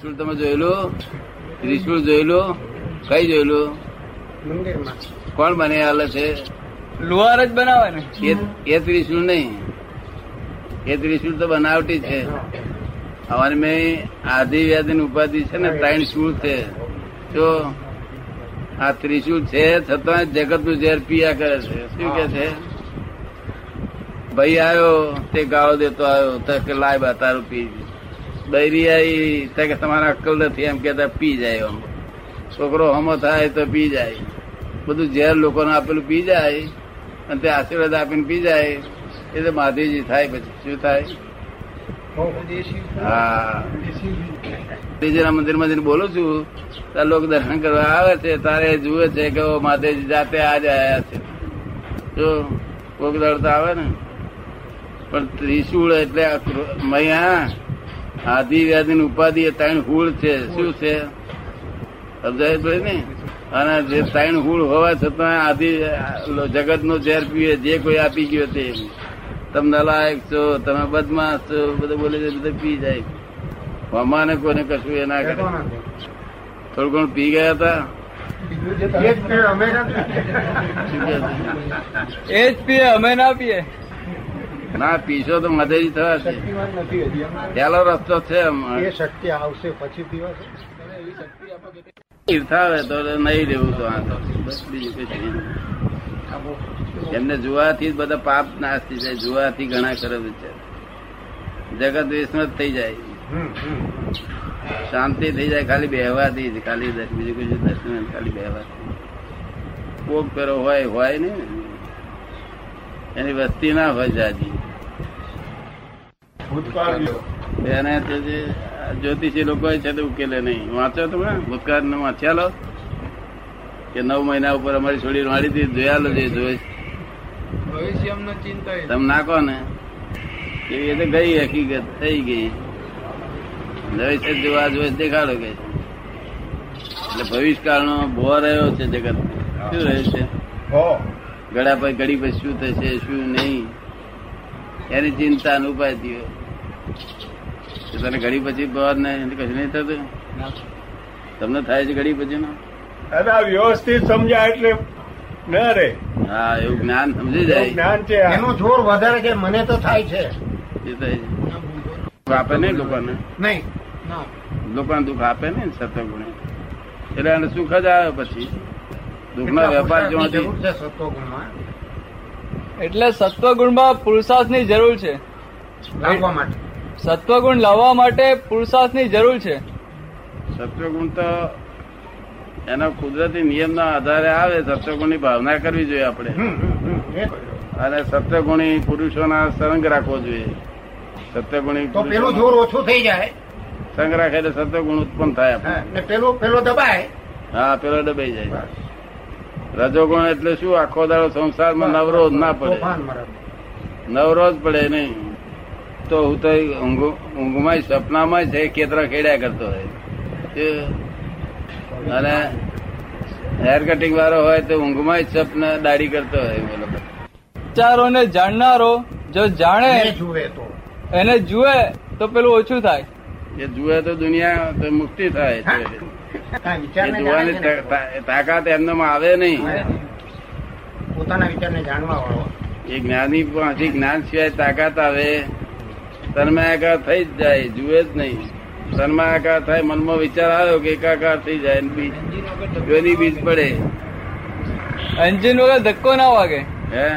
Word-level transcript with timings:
ત્રિશુળ 0.00 0.16
તમે 0.16 0.34
જોયેલું? 0.34 0.98
ત્રિશુળ 1.60 2.00
જોયેલું? 2.00 2.56
કઈ 3.08 3.26
જોયેલું? 3.26 3.76
કોણ 5.36 5.54
બને 5.54 5.84
હાલે 5.84 6.08
છે? 6.08 6.36
લુહાર 7.00 7.46
જ 7.46 7.52
બનાવે 7.52 7.90
ને. 7.90 8.02
એ 8.66 8.78
ત્રિશુળ 8.78 9.18
નહીં. 9.18 9.50
એ 10.86 10.96
ત્રિશુળ 10.96 11.32
તો 11.32 11.46
બનાવટી 11.46 11.98
છે. 11.98 12.26
અમારે 13.28 13.54
મેં 13.54 14.08
આધિ 14.28 14.64
વ્યાધિ 14.64 14.98
ઉપાધિ 14.98 15.44
છે 15.44 15.56
ને 15.56 15.70
ત્રણ 15.78 16.04
શૂળ 16.04 16.32
છે. 16.32 16.62
જો 17.32 17.74
આ 18.80 18.92
ત્રિશુળ 18.92 19.40
છે 19.40 19.80
છતાં 19.80 20.24
જગતનું 20.32 20.76
ઝેર 20.76 20.98
પીયા 20.98 21.32
કરે 21.32 21.60
છે. 21.60 21.88
શું 21.88 22.16
કે 22.16 22.26
છે? 22.26 22.48
ભાઈ 24.34 24.58
આવ્યો 24.58 25.16
તે 25.32 25.44
ગાળો 25.44 25.76
દેતો 25.76 26.04
આવ્યો 26.04 26.38
તો 26.38 26.58
કે 26.66 26.72
લાય 26.72 26.98
બા 26.98 27.12
તારું 27.12 27.50
પી. 27.50 27.68
તો 28.50 29.66
કે 29.66 29.74
તમારા 29.74 30.06
અક્કલ 30.06 30.38
નથી 30.38 30.62
એમ 30.62 30.78
કેતા 30.78 31.06
પી 31.06 31.36
જાય 31.36 31.60
આમ 31.60 31.80
છોકરો 32.50 32.92
હમો 32.92 33.16
થાય 33.16 33.48
તો 33.48 33.66
પી 33.66 33.88
જાય. 33.88 34.16
બધું 34.86 35.12
ઝેર 35.12 35.34
લોકોને 35.34 35.72
આપેલું 35.72 36.08
પી 36.08 36.22
જાય 36.22 36.60
અને 37.30 37.40
તે 37.40 37.48
આશીર્વાદ 37.48 37.94
આપીને 37.94 38.22
પી 38.22 38.40
જાય. 38.40 38.80
એ 39.34 39.40
તો 39.40 39.52
માધીજી 39.52 40.00
થાય 40.00 40.28
પછી. 40.28 40.40
શું 40.40 40.82
થાય? 40.82 41.04
હા. 43.02 43.64
શ્રીજીના 44.98 45.30
મંદિરમાં 45.30 45.68
જઈને 45.68 45.82
બોલું 45.82 46.08
છું. 46.08 46.46
ત્યારે 46.92 47.08
લોકો 47.08 47.26
દર્શન 47.26 47.60
કરવા 47.60 47.80
આવે 47.80 48.16
છે, 48.16 48.36
તારે 48.36 48.78
જુએ 48.78 49.08
છે 49.08 49.30
કે 49.30 49.40
માધેજી 49.62 50.02
જાતે 50.02 50.38
આજે 50.38 50.68
આવ્યા 50.68 51.00
છે. 51.00 51.16
જો 52.16 52.42
કોક 52.98 53.16
દળતા 53.16 53.50
આવે 53.50 53.74
ને. 53.74 53.82
પણ 55.10 55.26
ત્રિશુળ 55.26 55.92
એટલે 55.92 56.24
આ 56.24 56.38
મૈયા 56.84 57.48
આદિ 58.34 58.58
વ્યાધિ 58.68 58.94
ઉપાધિ 59.08 59.42
એ 59.50 59.52
ત્રણ 59.58 59.78
હુળ 59.88 60.08
છે. 60.20 60.34
શું 60.54 60.70
છે? 60.80 60.94
સમજાય 62.22 62.56
ભાઈ 62.64 62.82
ને? 62.86 62.94
અને 63.58 63.74
જે 63.88 63.98
ત્રણ 64.12 64.36
હુળ 64.46 64.62
હોવા 64.72 64.94
છતાં 65.02 65.36
આદિ 65.48 65.70
જગત 66.54 66.82
નો 66.88 66.94
ઝેર 67.06 67.22
પીવે 67.32 67.54
જે 67.64 67.72
કોઈ 67.84 67.98
આપી 68.04 68.28
ગયો 68.30 68.46
તે. 68.54 68.64
તમને 69.52 69.80
લાયક 69.88 70.18
છો 70.30 70.40
તમે 70.64 70.84
બદમાશ 70.92 71.42
છો 71.48 71.58
બધું 71.78 71.96
બોલે 72.00 72.16
છે 72.22 72.28
બધું 72.36 72.54
પી 72.60 72.76
જાય. 72.82 73.04
અમાને 73.92 74.34
કોને 74.42 74.62
કશું 74.68 74.96
એ 75.02 75.04
ના 75.06 75.22
કરે? 75.22 75.34
થોડું 76.74 76.90
ઘણું 76.92 77.10
પી 77.14 77.30
ગયા 77.30 77.54
હતા? 77.54 77.80
એ 82.30 82.42
જ 82.50 82.56
પીએ 82.66 82.86
અમે 82.96 83.10
ના 83.14 83.32
પીએ. 83.34 83.58
ના 84.76 84.96
પીશો 85.06 85.40
તો 85.40 85.48
મધેરી 85.48 85.90
હજી 85.90 87.26
પહેલો 87.54 87.78
રસ્તો 87.88 88.16
છે 88.20 88.40
શક્તિ 88.90 89.30
આવશે 89.30 89.68
પછી 89.70 90.02
પીવાશે 90.10 90.44
તીર્થ 92.26 92.54
તો 92.88 92.96
નહીં 93.18 93.44
રહેવું 93.48 93.72
તો 93.78 93.84
આ 93.86 94.00
તો. 94.08 94.16
બીજું 94.70 94.92
કઈ 94.96 95.32
એમને 97.16 97.36
જોવાથી 97.36 97.90
જ 97.92 97.94
બધા 97.96 98.16
પાપ 98.16 98.46
નાશ 98.60 98.82
થઈ 98.88 98.98
જાય. 99.04 99.16
જોવાથી 99.24 99.66
ઘણા 99.66 99.94
ખરાબ 99.94 100.22
વિચાર 100.22 100.54
જગત 101.80 102.06
વિસ્મત 102.12 102.50
થઈ 102.58 102.72
જાય. 102.72 102.96
શાંતિ 104.90 105.26
થઈ 105.32 105.48
જાય 105.48 105.64
ખાલી 105.64 105.92
બેહવાથી 105.94 106.50
જ 106.50 106.56
ખાલી 106.66 106.92
બીજું 107.16 107.34
કશું 107.38 107.60
દર્શન 107.64 108.04
ખાલી 108.12 108.30
બેહવાથી. 108.30 108.92
કોક 110.06 110.26
કરો 110.34 110.54
હોય 110.64 110.84
હોય 110.84 111.18
ને. 111.18 111.30
એની 113.16 113.32
વસ્તી 113.32 113.72
ના 113.72 113.90
હોય 113.92 114.08
જાજી. 114.08 114.57
એને 116.48 118.00
તે 118.00 118.20
જે 118.20 118.36
જ્યોતિષી 119.02 119.44
લોકો 119.44 119.70
છે 119.70 119.92
તે 119.92 120.02
ઉકેલે 120.02 120.40
નહીં. 120.40 120.74
વાંચો 120.74 121.06
તમે 121.06 121.38
ભૂતકાળ 121.38 121.82
ને 121.82 121.96
વાંચ્યા 121.96 122.32
લો 122.32 122.48
કે 123.92 124.02
નવ 124.02 124.22
મહિના 124.22 124.52
ઉપર 124.52 124.74
અમારી 124.74 124.98
છોડી 124.98 125.22
વાળી 125.22 125.48
હતી 125.48 125.62
જોયા 125.62 125.98
લો 125.98 126.10
જે 126.10 126.28
જોઈ 126.28 126.58
ભવિષ્ય 127.72 128.12
ચિંતા 128.42 128.72
તમે 128.88 129.06
નાખો 129.06 129.40
ને. 129.40 129.56
એવી 130.70 130.94
રીતે 130.94 131.06
ગઈ 131.06 131.38
હકીકત 131.38 131.82
થઈ 132.00 132.20
ગઈ. 132.20 132.48
ભવિષ્ય 133.98 134.34
જોવા 134.34 134.68
જોઈ 134.68 134.90
દેખાડો 134.90 135.34
કે. 135.34 135.48
એટલે 135.48 137.24
ભવિષ્યકાળ 137.30 137.82
નો 137.82 137.96
ભો 138.08 138.38
રહ્યો 138.38 138.70
છે 138.70 138.84
જગત. 138.84 139.14
શું 139.14 139.88
રહ્યો 139.88 140.02
છે. 140.02 140.22
ગળા 141.54 141.74
પર 141.74 141.92
ઘડી 141.92 142.16
પર 142.16 142.30
શું 142.30 142.60
થશે 142.60 142.98
શું 142.98 143.28
નહીં? 143.28 143.66
એની 144.90 145.10
ચિંતા 145.10 145.54
અનુપાય 145.54 145.94
થયો. 145.94 146.20
તો 146.20 146.37
તને 148.02 148.18
ઘડી 148.18 148.40
પછી 148.40 148.66
બહાર 148.66 148.96
ને 148.96 149.14
કશું 149.18 149.56
નહીં 149.56 149.70
થતું? 149.70 150.00
તમને 151.40 151.62
થાય 151.62 151.86
છે 151.86 151.94
ઘડી 151.94 152.12
પછી 152.12 152.36
નો? 152.36 152.48
દાદા 153.10 153.40
વ્યવસ્થિત 153.40 154.04
સમજાય 154.04 154.48
એટલે 154.48 154.72
ન 155.48 155.54
રે. 155.72 155.96
હા 156.28 156.56
એવું 156.62 156.80
જ્ઞાન 156.80 157.12
સમજી 157.12 157.44
જાય. 157.44 157.70
જ્ઞાન 157.70 158.02
છે. 158.02 158.14
એનું 158.14 158.56
જોર 158.56 158.80
વધારે 158.80 159.20
છે 159.20 159.32
મને 159.32 159.64
તો 159.64 159.76
થાય 159.76 160.02
છે. 160.02 160.22
એ 160.90 160.94
થાય 160.94 161.10
છે. 161.10 162.34
આપે 162.34 162.56
નહીં 162.56 162.72
લોકોને? 162.72 163.12
નહીં 163.40 163.62
લોકોને 164.74 165.02
દુઃખ 165.02 165.22
આપે 165.22 165.50
ને 165.50 165.62
સત્વગુણે? 165.78 166.24
એટલે 167.18 167.30
એને 167.30 167.48
સુખ 167.48 167.72
જ 167.72 167.86
આવે 167.86 168.10
પછી. 168.10 168.48
દુઃખના 169.36 169.64
વેપાર 169.64 170.10
જોવાથી 170.10 170.30
જરૂર 170.30 170.56
છે 170.58 170.78
સત્વગુણમાં. 170.78 171.46
એટલે 172.82 173.10
સત્વગુણમાં 173.10 174.04
પુરુષાર્થની 174.04 174.64
જરૂર 174.64 174.96
છે. 174.96 175.12
લાવવા 176.00 176.32
માટે. 176.32 176.67
સત્વગુણ 176.98 177.56
લાવવા 177.56 177.92
માટે 177.92 178.34
પુરુષાર્થની 178.34 179.08
જરૂર 179.08 179.38
છે. 179.38 179.58
સત્વગુણ 180.58 181.08
તો 181.08 181.48
એના 182.68 182.88
કુદરતી 182.88 183.42
નિયમના 183.42 183.84
આધારે 183.84 184.28
આવે 184.28 184.62
સત્વગુણની 184.62 185.16
ભાવના 185.16 185.58
કરવી 185.58 185.84
જોઈએ 185.84 186.02
આપણે. 186.02 186.30
અને 187.78 188.04
સત્વગુણી 188.04 188.78
પુરુષોના 188.78 189.50
સંગ 189.50 189.86
રાખવો 189.86 190.18
જોઈએ. 190.18 190.44
સત્વગુણી 191.34 191.86
તો 191.86 192.02
પેલું 192.02 192.34
જોર 192.34 192.54
ઓછું 192.54 192.86
થઈ 192.86 193.02
જાય. 193.02 193.30
સંગ 193.96 194.14
રાખે 194.14 194.36
એટલે 194.36 194.50
સત્વગુણ 194.50 194.98
ઉત્પન્ન 194.98 195.32
થાય 195.32 195.52
આપણે. 195.52 195.82
ને 195.94 196.00
પેલો 196.00 196.32
પેલો 196.32 196.60
દબાય. 196.60 197.08
હા 197.52 197.76
પેલો 197.76 198.02
દબાઈ 198.02 198.32
જાય. 198.32 198.50
રજોગુણ 199.76 200.26
એટલે 200.26 200.56
શું? 200.56 200.80
આખો 200.80 201.06
દાડો 201.06 201.28
સંસારમાં 201.28 201.88
નવરોજ 201.88 202.32
ના 202.32 202.52
પડે. 202.52 202.76
નવરોજ 204.08 204.54
પડે 204.62 204.88
નહીં. 204.88 205.27
તો 206.10 206.18
હું 206.26 206.36
તો 206.42 206.50
ઊંઘમાં 207.40 207.80
સપનામાં 207.80 208.44
છે 208.44 208.68
કેતરા 208.68 209.04
ખેડ્યા 209.04 209.36
કરતો 209.36 209.66
હોય. 209.66 209.86
અને 212.10 212.34
હેર 213.64 213.80
કટિંગ 213.84 214.16
વાળો 214.16 214.38
હોય 214.44 214.60
તો 214.60 214.80
ઊંઘમાં 214.80 215.20
સપના 215.34 215.76
દાઢી 215.76 216.08
કરતો 216.08 216.38
હોય 216.38 216.58
બોલો 216.70 216.86
વિચારોને 216.86 218.26
જાણનારો 218.26 219.04
જો 219.32 219.46
જાણે 219.46 220.10
જુએ 220.10 220.44
તો. 220.48 220.72
એને 221.14 221.38
જુએ 221.38 221.78
તો 222.18 222.28
પેલું 222.28 222.52
ઓછું 222.58 222.80
થાય. 222.80 223.04
એ 223.60 223.66
જુએ 223.66 224.02
તો 224.02 224.14
દુનિયા 224.14 224.72
તો 224.82 224.90
મુક્તિ 224.90 225.30
થાય. 225.30 225.62
છે. 225.62 225.84
જોવાની 227.18 227.52
તાકાત 228.26 228.68
એમનામાં 228.68 229.12
આવે 229.12 229.36
નહીં. 229.36 229.60
પોતાના 231.14 231.46
વિચારને 231.46 231.82
જાણવા 231.82 232.16
વાળો. 232.16 232.44
એ 232.88 232.98
જ્ઞાની 233.00 233.42
પાસેથી 233.42 233.88
જ્ઞાન 233.88 234.20
સિવાય 234.22 234.50
તાકાત 234.50 234.98
આવે. 234.98 235.28
તન્માયાકાર 236.34 236.96
થઈ 236.96 237.24
જ 237.24 237.36
જાય 237.36 237.68
જુએ 237.68 238.02
જ 238.02 238.16
નહીં. 238.16 238.38
તન્માયાકાર 238.96 239.60
થાય 239.60 239.82
મનમાં 239.82 240.16
વિચાર 240.16 240.50
આવ્યો 240.50 240.78
કે 240.78 240.88
એકાકાર 240.88 241.38
થઈ 241.40 241.58
જાય 241.58 241.80
બીજ. 241.80 242.14
જોની 242.88 243.16
બીજ 243.16 243.44
પડે. 243.44 243.76
એન્જિન 245.18 245.60
વગર 245.60 245.78
ધક્કો 245.78 246.14
ના 246.14 246.28
વાગે. 246.28 246.58
હે? 246.94 247.10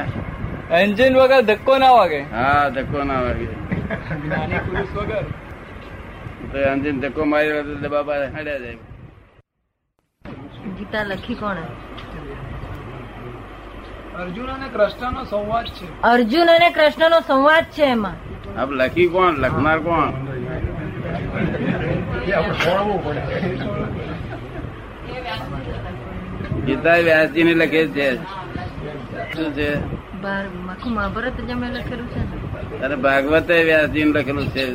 એન્જિન 0.82 1.18
વગર 1.18 1.42
ધક્કો 1.42 1.78
ના 1.78 1.92
વાગે. 1.92 2.22
હા 2.22 2.70
ધક્કો 2.70 3.04
ના 3.04 3.22
વાગે. 3.22 3.46
તો 6.52 6.58
એન્જિન 6.58 7.00
ધક્કો 7.00 7.26
મારી 7.26 7.52
તો 7.84 7.90
બાબા 7.90 8.14
હડ્યા 8.14 8.58
જાય. 8.58 8.78
ગીતા 10.80 11.04
લખી 11.04 11.34
કોણે 11.34 11.62
અર્જુન 14.22 14.50
અને 14.52 14.68
કૃષ્ણનો 14.74 15.24
સંવાદ 15.24 15.66
છે. 15.66 16.02
અર્જુન 16.02 16.48
અને 16.52 16.70
કૃષ્ણનો 16.70 17.20
સંવાદ 17.20 17.64
છે 17.64 17.84
એમાં. 17.84 18.31
આપ 18.58 18.70
લખી 18.72 19.08
કોણ? 19.08 19.34
લખનાર 19.34 19.80
કોણ? 19.80 20.10
એ 22.28 22.32
આપણે 22.32 22.54
છોડવું 22.54 22.98
પડે 23.04 23.22
ગીતા 26.66 26.98
વ્યાસજી 26.98 27.44
ને 27.44 27.54
લખે 27.54 27.88
છે 27.88 28.16
શું 29.36 29.54
છે 29.54 29.70
અરે 32.84 32.96
ભાગવતે 32.96 33.64
વ્યાસજી 33.64 34.04
ને 34.04 34.12
લખેલું 34.12 34.48
છે. 34.48 34.66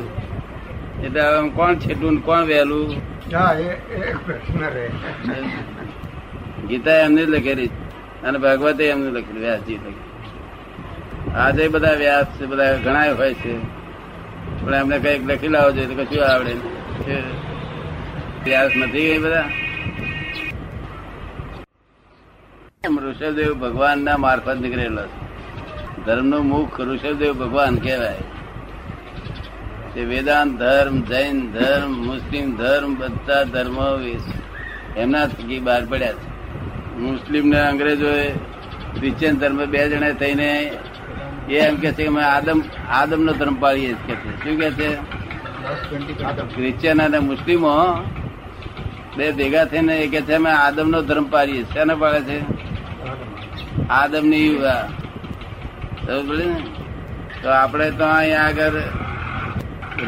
એટલે 1.05 1.21
હવે 1.21 1.37
આમ 1.37 1.49
કોણ 1.49 1.75
છેટું 1.75 2.21
કોણ 2.21 2.41
વહેલું? 2.41 2.95
હા 3.35 3.53
એ 3.53 3.63
એ 3.63 4.13
પ્રશ્ન 4.25 4.59
રહે. 4.59 4.91
ગીતા 6.67 6.91
એમને 6.91 7.25
જ 7.25 7.29
લખેલી. 7.29 7.69
અને 8.23 8.37
ભાગવતે 8.37 8.83
એમને 8.89 9.09
લખેલું 9.11 9.41
વ્યાસજી 9.41 9.75
લખેલું. 9.75 10.06
આજે 11.37 11.67
બધા 11.67 11.91
વ્યાસ 11.91 12.25
છે, 12.25 12.45
બધા 12.45 12.77
ઘણા 12.83 13.13
હોય 13.13 13.33
છે. 13.33 13.57
પણ 14.65 14.75
એમને 14.75 14.99
કંઈક 14.99 15.27
લખી 15.27 15.47
લાવો 15.47 15.71
જોઈએ 15.71 15.87
તો 15.87 16.03
કશું 16.03 16.25
આવડે. 16.25 16.53
છે. 16.53 17.19
નથી 18.75 18.97
એ 18.97 19.17
બધા. 19.17 19.43
ઋષભદેવ 22.87 23.53
ભગવાન 23.53 23.71
ભગવાનના 23.71 24.17
મારફત 24.17 24.57
નીકળેલો 24.57 25.01
છે. 25.05 25.27
ધર્મનો 26.05 26.41
મુખ 26.41 26.81
ઋષભદેવ 26.81 27.33
ભગવાન 27.33 27.75
કહેવાય. 27.75 28.15
તે 29.93 30.01
વેદાંત, 30.01 30.59
ધર્મ, 30.59 31.01
જૈન, 31.01 31.51
ધર્મ, 31.51 31.91
મુસ્લિમ, 31.91 32.55
ધર્મ, 32.55 32.95
બધા 32.95 33.43
ધર્મો 33.43 33.99
એમના 34.97 35.27
થકી 35.27 35.59
બહાર 35.59 35.85
પડ્યા 35.85 36.13
છે. 36.13 36.37
મુસ્લિમ 36.97 37.47
ને 37.47 37.59
અંગ્રેજોએ 37.59 38.31
ક્રિશ્ચિયન 38.95 39.37
ધર્મ 39.37 39.65
બે 39.65 39.89
જણા 39.89 40.11
થઈને 40.11 40.71
એ 41.49 41.57
એમ 41.57 41.75
કે 41.75 41.91
છે 41.91 42.03
કે 42.03 42.07
અમે 42.07 42.23
આદમ 42.23 42.63
આદમ 42.89 43.21
નો 43.23 43.33
ધર્મ 43.33 43.55
પાળીએ 43.55 43.93
કે 44.07 44.15
છે. 44.15 44.31
શું 44.43 44.59
કે 44.59 44.71
છે? 44.71 44.89
ક્રિશ્ચિયન 46.55 47.01
અને 47.01 47.19
મુસ્લિમો 47.19 47.73
બે 49.17 49.31
ભેગા 49.31 49.65
થઈને 49.65 49.97
એ 49.97 50.07
કે 50.07 50.21
છે 50.21 50.33
અમે 50.33 50.51
આદમ 50.51 50.89
નો 50.89 51.01
ધર્મ 51.01 51.23
પાળીએ 51.23 51.63
શેને 51.63 51.95
પાડે 51.95 52.21
છે? 52.21 52.39
આદમ 53.89 54.27
ને? 54.27 54.43
તો 57.43 57.49
આપણે 57.49 57.91
તો 57.91 58.05
અહીંયા 58.05 58.43
આગળ 58.43 58.71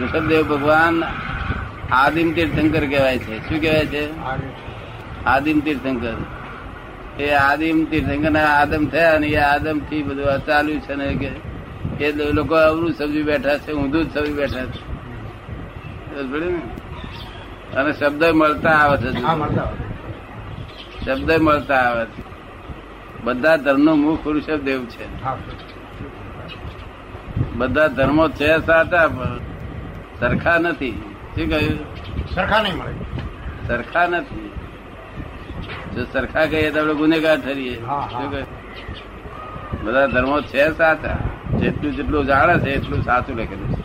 ઋષભદેવ 0.01 0.43
ભગવાન 0.47 1.03
આદિમ 1.91 2.33
તીર્થંકર 2.33 2.85
કહેવાય 2.85 3.17
છે. 3.17 3.49
શું 3.49 3.61
કહેવાય 3.61 3.85
છે? 3.85 4.03
આદિમ 5.25 5.59
તીર્થંકર. 5.59 6.13
એ 7.19 7.31
આદિમ 7.31 7.85
તીર્થંકર 7.85 8.39
આદમ 8.39 8.85
થયા 8.85 9.15
અને 9.15 9.27
એ 9.27 9.35
આદમથી 9.35 10.03
બધું 10.03 10.45
ચાલ્યું 10.45 10.79
છે 10.79 10.95
ને 10.95 11.31
કે 11.97 12.05
એ 12.05 12.31
લોકો 12.31 12.55
અવરું 12.55 12.91
સમજી 12.91 13.23
બેઠા 13.23 13.57
છે 13.57 13.71
ઊંધું 13.71 14.05
જ 14.05 14.13
સમજી 14.13 14.33
બેઠા 14.33 14.65
છે. 14.65 14.89
અને 17.75 17.93
શબ્દ 17.93 18.23
મળતા 18.23 18.69
આવે 18.69 18.97
છે. 18.97 19.11
શબ્દ 21.05 21.31
મળતા 21.31 21.75
આવે 21.75 22.05
છે. 22.05 22.23
બધા 23.23 23.55
ધર્મનો 23.55 23.95
મુખ 23.95 24.27
ઋષભદેવ 24.27 24.85
છે. 24.85 25.23
બધા 27.53 27.87
ધર્મો 27.87 28.29
છે 28.29 28.65
સાચા 28.65 29.07
પણ 29.07 29.39
સરખા 30.19 30.57
નથી. 30.57 30.91
શું 31.35 31.49
કહ્યું? 31.49 31.79
સરખા 32.35 32.63
નહીં 32.63 32.75
મળે. 32.75 32.93
સરખા 33.67 34.07
નથી. 34.07 34.51
જો 35.95 36.03
સરખા 36.03 36.45
કહીએ 36.45 36.71
તો 36.71 36.81
આપણે 36.81 36.93
ગુનેગાર 36.93 37.41
ઠરીએ? 37.41 37.81
બધા 39.83 40.05
ધર્મો 40.05 40.41
છે 40.41 40.77
સાચા. 40.77 41.17
જેટલું 41.59 41.95
જેટલું 41.95 42.25
જાણે 42.25 42.59
છે 42.59 42.69
એટલું 42.69 43.03
સાચું 43.03 43.35
લખેલું 43.35 43.75
છે. 43.75 43.83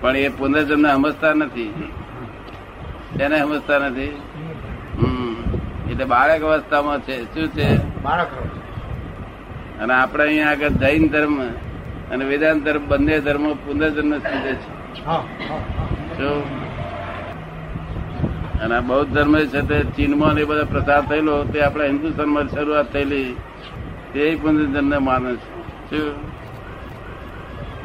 પણ 0.00 0.16
એ 0.16 0.28
પુનર્જન્મ 0.28 0.94
સમજતા 0.94 1.32
નથી. 1.32 1.92
તેને 3.18 3.38
સમજતા 3.38 3.78
નથી. 3.78 4.22
હમ. 4.98 5.36
એટલે 5.90 6.04
બાળક 6.04 6.42
અવસ્થામાં 6.42 7.00
છે. 7.00 7.24
શું 7.24 7.48
છે? 7.48 8.00
બાળક 8.02 8.28
અને 9.80 9.94
આપણે 9.94 10.24
અહીંયા 10.24 10.50
આગળ 10.50 10.68
જૈન 10.68 11.08
ધર્મ 11.08 11.48
અને 12.10 12.24
વેદાંત 12.24 12.64
ધર્મ 12.64 12.88
બંને 12.88 13.20
ધર્મો 13.20 13.54
પુનર્જન્મ 13.54 14.18
સમજે 14.18 14.54
છે. 14.54 14.78
અને 18.62 18.74
આ 18.76 18.80
બૌદ્ધ 18.80 19.12
ધર્મ 19.14 19.34
છે 19.52 19.60
તે 19.60 19.76
ચીનમાં 19.96 20.34
ને 20.34 20.40
એ 20.40 20.44
બધા 20.44 20.64
પ્રસાર 20.64 21.02
થયેલો 21.02 21.44
તે 21.44 21.58
આપણા 21.62 21.84
હિન્દુસ્તાનમાં 21.84 22.48
શરૂઆત 22.48 22.92
થયેલી. 22.92 23.36
તે 24.12 24.36
પણ 24.42 24.98
માને 24.98 25.30
છે. 25.90 26.00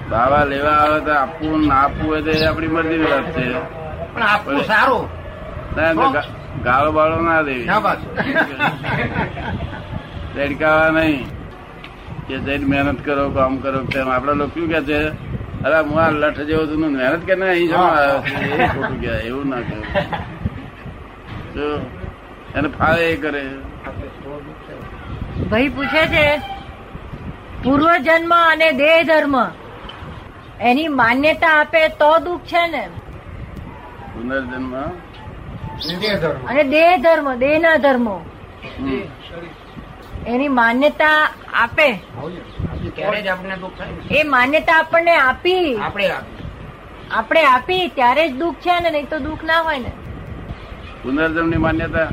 બાવા 0.09 0.43
લેવા 0.43 0.77
આવે 0.83 0.99
તો 0.99 1.11
આપવું 1.11 1.67
ના 1.67 1.75
આપવું 1.75 2.07
હોય 2.09 2.21
તો 2.21 2.31
એ 2.31 2.45
આપણી 2.45 2.67
મરજીની 2.67 3.11
વાત 3.11 3.27
છે. 3.35 3.45
પણ 4.13 4.23
આપવું 4.23 4.63
સારું. 4.63 5.05
ના 5.75 5.93
તો 5.93 6.07
ગાળો 6.63 6.91
બાળો 6.91 7.21
ના 7.21 7.41
દેવી. 7.41 7.67
દેડકાવા 10.35 10.89
નહીં. 10.89 11.25
કે 12.27 12.35
જઈને 12.37 12.65
મહેનત 12.65 12.99
કરો 13.05 13.29
કામ 13.29 13.57
કરો 13.57 13.79
તેમ. 13.93 14.07
આપડા 14.09 14.33
લોકો 14.33 14.59
શું 14.59 14.69
કે 14.69 14.81
છે? 14.81 14.99
અરે 15.65 15.79
હું 15.87 15.97
આ 16.03 16.11
લઠ 16.11 16.39
જેવો 16.47 16.63
છું 16.67 16.79
મહેનત 16.91 17.25
કે 17.27 17.33
અહીં 17.33 17.67
જમા 17.69 17.91
આવ્યો 17.97 18.19
છું. 18.21 18.41
એ 18.61 18.67
ખોટું 18.67 19.01
કહેવાય. 19.01 19.21
એવું 19.29 19.45
ના 19.49 19.61
કહેવાય. 19.67 20.32
જો 21.55 21.67
એને 22.57 22.69
ફાવે 22.77 23.03
એ 23.05 23.15
કરે. 23.17 23.43
ભાઈ 25.49 25.69
પૂછે 25.69 26.03
છે 26.13 26.25
પૂર્વ 27.63 27.87
જન્મ 28.07 28.33
અને 28.41 28.67
દેહ 28.81 28.97
ધર્મ 29.09 29.35
એની 30.69 30.91
માન્યતા 31.01 31.55
આપે 31.59 31.81
તો 32.01 32.11
દુઃખ 32.25 32.45
છે 32.51 32.63
ને? 32.67 32.83
પુનર્જન્મ? 34.13 34.73
અને 36.49 36.63
દેહ 36.73 36.91
ધર્મ. 36.97 37.29
દેહ 37.39 37.55
ના 37.59 37.77
ધર્મો 37.77 38.15
એની 40.25 40.51
માન્યતા 40.59 41.17
આપે. 41.63 41.89
ત્યારે 42.95 43.21
જ 43.21 43.27
આપણને 43.27 43.55
દુઃખ 43.57 43.77
થાય? 43.77 44.19
એ 44.19 44.23
માન્યતા 44.35 44.77
આપણને 44.79 45.15
આપી. 45.17 45.65
આપણે 45.79 46.07
આપણે 47.11 47.41
આપી 47.45 47.83
ત્યારે 47.97 48.23
જ 48.29 48.33
દુઃખ 48.37 48.59
છે 48.65 48.79
ને 48.79 48.89
નહીં 48.91 49.09
તો 49.09 49.19
દુઃખ 49.19 49.43
ના 49.43 49.61
હોય 49.61 49.79
ને. 49.79 49.91
પુનર્જન્મની 51.03 51.57
માન્યતા? 51.57 52.07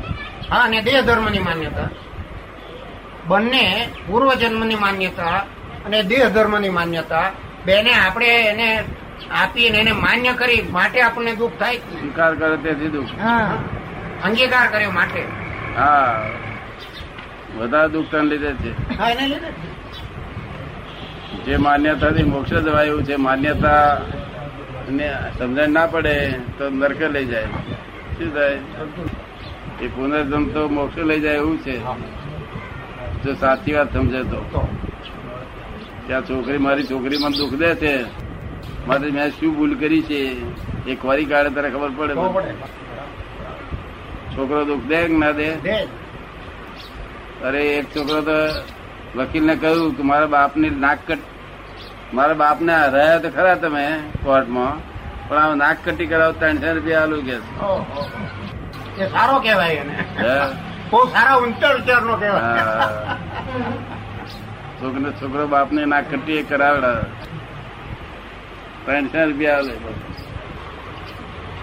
હા 0.49 0.63
અને 0.63 0.81
દેહ 0.81 1.01
ધર્મની 1.01 1.39
માન્યતા. 1.39 1.89
બંને 3.27 3.87
પૂર્વજન્મની 4.07 4.75
માન્યતા 4.75 5.37
અને 5.85 6.03
દેહ 6.03 6.29
ધર્મની 6.29 6.69
માન્યતા. 6.69 7.31
બેને 7.65 7.93
આપણે 7.93 8.25
એને 8.25 8.83
આપીને 9.31 9.77
એને 9.77 9.91
માન્ય 9.91 10.33
કરી 10.33 10.61
માટે 10.61 11.01
આપણને 11.01 11.35
દુઃખ 11.35 11.51
થાય 11.59 11.77
સ્વીકાર 11.77 12.35
કરે 12.35 12.57
તેથી 12.57 12.87
દુઃખ. 12.87 13.09
અંગીકાર 14.23 14.67
કર્યો 14.67 14.91
માટે. 14.91 15.21
હા. 15.77 16.29
વધારે 17.57 17.89
દુઃખ 17.89 18.11
તને 18.11 18.21
લીધે 18.21 18.53
છે. 18.53 18.97
હા 18.97 19.09
એને 19.09 19.27
લીધે 19.27 19.49
જ. 19.49 19.53
જે 21.45 21.57
માન્યતાથી 21.57 22.23
મોક્ષ 22.23 22.53
જવાય 22.53 22.89
છે 22.89 23.15
માન્યતા 23.15 24.01
ને 24.89 25.13
સમજણ 25.39 25.69
ના 25.69 25.85
પડે 25.85 26.31
તો 26.57 26.69
નરકે 26.69 27.07
લઈ 27.07 27.25
જાય. 27.25 27.47
શું 28.17 28.33
થાય? 28.33 28.59
એ 29.81 29.87
પુનર્જન્મ 29.87 30.43
તો 30.53 30.61
મોક્ષ 30.67 30.97
લઈ 30.97 31.21
જાય 31.21 31.35
એવું 31.35 31.57
છે. 31.63 31.75
જો 33.23 33.33
સાચી 33.33 33.73
વાત 33.73 33.93
સમજે 33.93 34.21
તો. 34.23 34.39
ત્યાં 36.07 36.23
છોકરી 36.29 36.57
મારી 36.57 36.83
છોકરી 36.83 37.17
મને 37.23 37.37
દુઃખ 37.37 37.55
દે 37.63 37.75
છે. 37.75 37.93
માટે 38.87 39.07
મેં 39.11 39.29
શું 39.31 39.51
ભૂલ 39.57 39.73
કરી 39.75 40.01
છે? 40.01 40.21
એ 40.91 40.95
ખોરી 40.95 41.25
કાઢે 41.25 41.49
તારે 41.55 41.69
ખબર 41.69 41.89
પડે 41.97 42.13
છોકરો 44.35 44.61
દુઃખ 44.65 44.85
દે 44.91 44.99
કે 45.07 45.17
ના 45.17 45.31
દે? 45.31 45.49
અરે 47.43 47.61
એક 47.77 47.85
છોકરો 47.95 48.21
તો 48.21 48.37
વકીલને 49.15 49.55
કહ્યું 49.55 49.97
કે 49.97 50.03
મારા 50.03 50.25
બાપની 50.25 50.69
નાક 50.69 50.99
કટ 51.07 51.21
મારા 52.13 52.33
બાપને 52.33 52.73
રહ્યા 52.95 53.19
તો 53.23 53.29
ખરા 53.29 53.55
તમે 53.55 53.85
કોર્ટમાં. 54.23 54.90
પણ 55.31 55.39
આ 55.41 55.55
નાક 55.55 55.77
કટી 55.85 56.09
કરાવ 56.11 56.31
ત્રણસો 56.39 56.69
રૂપિયા 56.77 57.03
આલુ 57.03 57.17
કે 57.27 57.35
એ 59.03 59.05
સારો 59.13 59.35
કેવાય 59.45 59.83
એને. 59.83 59.95
બહુ 60.91 60.99
સારા 61.13 61.37
ઊંચા 61.43 61.73
વિચારનો 61.77 62.07
નો 62.11 62.17
કેવાય 62.23 62.63
છોકરો 64.79 65.09
છોકરો 65.19 65.43
બાપને 65.53 65.81
નાક 65.93 66.05
કટી 66.11 66.39
એ 66.41 66.43
કરાવડા. 66.49 66.99
ત્રણસો 68.85 69.19
રૂપિયા 69.29 69.57
આલે. 69.59 69.73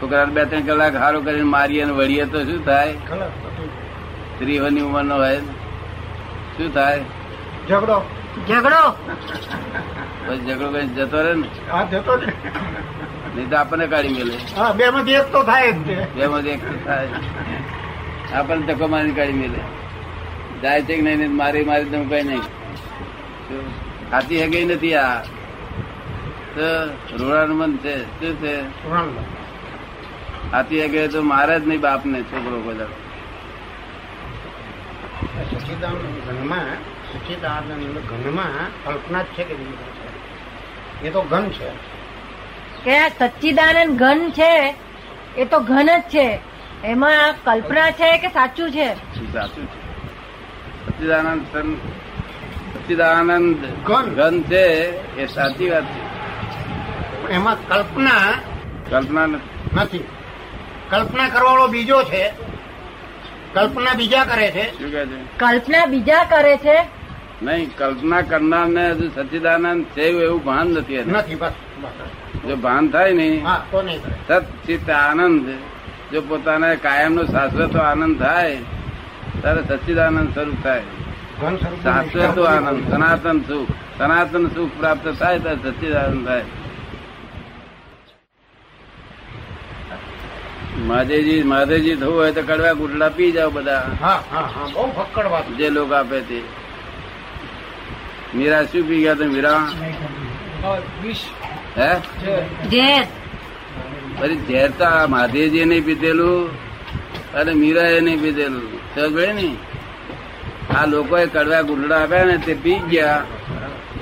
છોકરા 0.00 0.24
બે 0.38 0.42
ત્રણ 0.50 0.66
કલાક 0.68 0.94
સારું 1.02 1.22
કરીને 1.26 1.48
મારીએ 1.54 1.84
ને 1.90 1.92
વળીએ 2.00 2.24
તો 2.32 2.38
શું 2.48 2.60
થાય? 2.64 2.94
સ્ત્રીઓની 4.34 4.84
ઉંમર 4.86 5.00
ઉંમરનો 5.00 5.16
હોય 5.24 5.40
શું 6.56 6.68
થાય? 6.74 7.02
ઝઘડો. 7.68 7.96
ઝઘડો? 8.48 8.82
પછી 10.26 10.44
ઝઘડો 10.46 10.68
કઈ 10.74 10.88
જતો 10.96 11.18
રહે 11.24 11.32
ને. 11.40 11.48
હા 11.72 11.84
જતો 11.92 12.12
જ. 12.20 12.22
નહીં 13.34 13.48
તો 13.50 13.56
આપણને 13.60 13.86
કાઢી 13.92 14.14
મેલે 14.18 14.34
બે 14.78 14.84
માંથી 14.94 15.18
એક 15.20 15.28
તો 15.32 15.40
થાય 15.50 15.72
બે 16.16 16.24
માંથી 16.32 16.54
એક 16.56 16.62
થાય. 16.86 17.18
આપણને 18.38 18.64
ધક્કો 18.68 18.86
મારી 18.94 19.14
કાઢી 19.18 19.40
મેલે 19.42 19.60
જાય 20.62 20.80
છે 20.86 20.94
કે 20.98 21.02
નહીં 21.06 21.32
મારી 21.40 21.64
મારી 21.70 21.90
તમે 21.92 22.06
કઈ 22.12 22.24
નહીં? 22.28 22.44
ખાતી 24.10 24.40
હે 24.42 24.46
ગઈ 24.52 24.64
નથી 24.66 24.94
આ? 24.96 25.18
તો 26.54 26.66
રોડાનું 27.18 27.56
મન 27.60 27.72
છે. 27.82 27.94
શું 28.20 28.34
છે? 28.42 28.54
ખાતી 30.52 30.80
હે 30.94 31.08
તો 31.08 31.20
મારે 31.32 31.54
જ 31.60 31.64
નહીં 31.66 31.80
બાપને 31.80 32.18
છોકરો 32.30 32.58
બધા 32.66 32.90
સચ્ચિદાનંદ 35.50 36.04
ઘનમાં 36.26 36.68
સચ્ચિદાનંદ 37.10 37.96
ઘનમાં 38.10 38.56
કલ્પના 38.84 39.24
જ 39.24 39.36
છે 39.36 39.42
કે 39.44 39.54
એ 41.06 41.10
તો 41.10 41.20
ઘન 41.30 41.46
છે. 41.56 41.70
કે 42.88 42.98
આ 42.98 43.08
સચ્ચિદાનંદ 43.08 43.98
ઘન 43.98 44.30
છે 44.30 44.74
એ 45.36 45.44
તો 45.44 45.60
ઘન 45.60 45.88
જ 45.98 46.00
છે. 46.00 46.38
એમાં 46.84 47.34
કલ્પના 47.44 47.90
છે 47.90 48.18
કે 48.18 48.28
સાચું 48.28 48.70
છે? 48.70 48.94
સાચું 49.32 49.66
છે. 49.66 49.80
સચ્ચિદાનંદ 50.86 51.42
સચ્ચિદાનંદ 52.74 53.56
ઘન. 54.16 54.42
છે 54.42 54.64
એ 55.16 55.26
સાચી 55.26 55.68
વાત 55.70 55.84
છે. 55.84 56.00
એમાં 57.32 57.68
કલ્પના 57.68 58.32
કલ્પના 58.90 59.26
નથી. 59.74 60.04
કલ્પના 60.90 61.28
કરવાળો 61.28 61.66
બીજો 61.66 62.02
છે. 62.02 62.32
કલ્પના 63.54 63.94
બીજા 63.94 64.24
કરે 64.24 64.50
છે. 64.50 64.78
શું 64.78 64.92
કહે 64.92 65.06
છે? 65.06 65.38
કલ્પના 65.38 65.86
બીજા 65.86 66.24
કરે 66.24 66.56
છે? 66.56 66.86
નહીં 67.42 67.76
કલ્પના 67.76 68.22
કરનારને 68.22 68.90
હજુ 68.90 69.08
સચ્ચિદાનંદ 69.08 69.84
છે 69.84 70.02
એવું 70.02 70.44
ભાન 70.44 70.66
નથી 70.66 70.96
નથી 70.96 71.34
બસ 71.34 71.52
બસ. 71.80 71.90
જો 72.48 72.56
ભાન 72.66 72.84
થાય 72.90 73.12
ને 73.20 73.28
સચિત 74.28 74.90
આનંદ. 74.90 75.46
જો 76.12 76.20
પોતાના 76.28 76.74
કાયમ 76.84 77.12
નો 77.14 77.24
શાશ્વત 77.24 77.74
આનંદ 77.86 78.14
થાય 78.22 78.56
ત્યારે 79.42 79.62
સચ્ચિદાનંદ 79.68 80.30
સ્વરૂપ 80.34 80.60
થાય. 80.62 80.84
શાશ્વત 81.82 82.38
આનંદ 82.46 82.80
સનાતન 82.92 83.38
સુખ. 83.48 83.72
સનાતન 83.98 84.44
સુખ 84.54 84.72
પ્રાપ્ત 84.78 85.06
થાય 85.18 85.36
ત્યારે 85.38 85.60
સચ્ચિદાનંદ 85.64 86.26
થાય. 86.28 86.44
મહાદેવજી 90.88 91.42
મહાદેવજી 91.42 91.96
થવું 91.96 92.16
હોય 92.16 92.32
તો 92.32 92.42
કડવા 92.42 92.72
ગુટલા 92.80 93.08
પી 93.16 93.30
જાઓ 93.32 93.50
બધા. 93.50 93.84
જે 95.58 95.70
લોકો 95.70 95.94
આપે 95.94 96.20
તે. 96.28 96.40
મીરા 98.34 98.64
શું 98.70 98.88
પી 98.88 99.00
ગયા 99.02 99.14
તો 99.14 99.24
મીરા? 99.24 99.58
હે? 101.78 101.90
ઝેર 102.70 103.04
પછી 104.20 104.40
ઝેર 104.48 104.70
તો 104.70 105.08
મહાદેવજી 105.08 105.64
નહીં 105.64 105.84
પીધેલું 105.84 106.50
અને 107.34 107.52
મીરાએ 107.52 108.00
નહીં 108.00 108.22
પીધેલું. 108.22 108.80
સમજ 108.94 109.18
ને? 109.34 109.56
આ 110.76 110.86
લોકોએ 110.86 111.26
કડવા 111.26 111.62
ગુંડડા 111.62 111.98
આપ્યા 111.98 112.24
ને 112.24 112.36
તે 112.36 112.54
પી 112.54 112.80
ગયા. 112.90 113.22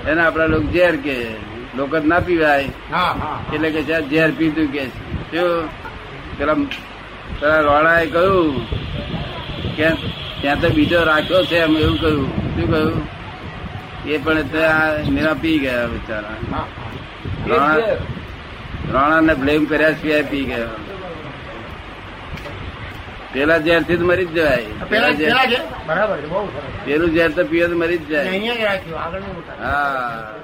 એને 0.09 0.21
આપડા 0.23 0.47
લોકો 0.47 0.66
ઝેર 0.73 0.97
કે 0.97 1.16
લોકો 1.76 1.99
જ 1.99 2.04
ના 2.06 2.21
પીવાય. 2.21 2.68
હા 2.92 3.12
હા. 3.12 3.54
એટલે 3.54 3.71
કે 3.71 3.83
ઝેર 3.83 4.30
પીધું 4.30 4.73
કે 4.73 4.85
શું? 5.30 5.68
પેલા 6.38 6.54
પેલા 7.40 7.61
રોણાએ 7.61 8.06
કહ્યું 8.06 8.66
કે 9.76 9.88
ત્યાં 10.40 10.61
તો 10.61 10.68
બીજો 10.68 11.04
રાખ્યો 11.04 11.45
છે 11.45 11.56
એમ 11.56 11.76
એવું 11.76 12.00
કહ્યું. 12.00 12.54
શું 12.54 12.71
કહ્યું? 12.71 13.09
એ 14.06 14.18
પણ 14.18 14.42
ત્યાં 14.42 15.12
મીરા 15.14 15.35
પી 15.35 15.59
ગયા 15.59 15.87
બિચારા. 15.87 16.37
રોણાને 18.93 19.35
બ્લેમ 19.35 19.65
કર્યા 19.65 19.91
સિવાય 19.93 20.23
પી 20.23 20.45
ગયા. 20.45 20.67
પેલા 23.33 23.59
ઝેરથી 23.59 23.97
મરી 23.97 24.25
જ 24.25 24.33
જવાય. 24.33 24.65
પેલા 24.88 25.11
ઝેર 25.12 25.29
પેલા 26.85 27.07
ઝેર 27.07 27.31
તો 27.31 27.45
પીએ 27.45 27.67
તો 27.67 27.76
મરી 27.76 27.99
જ 27.99 28.09
જાય. 28.09 28.25
હા. 29.62 30.35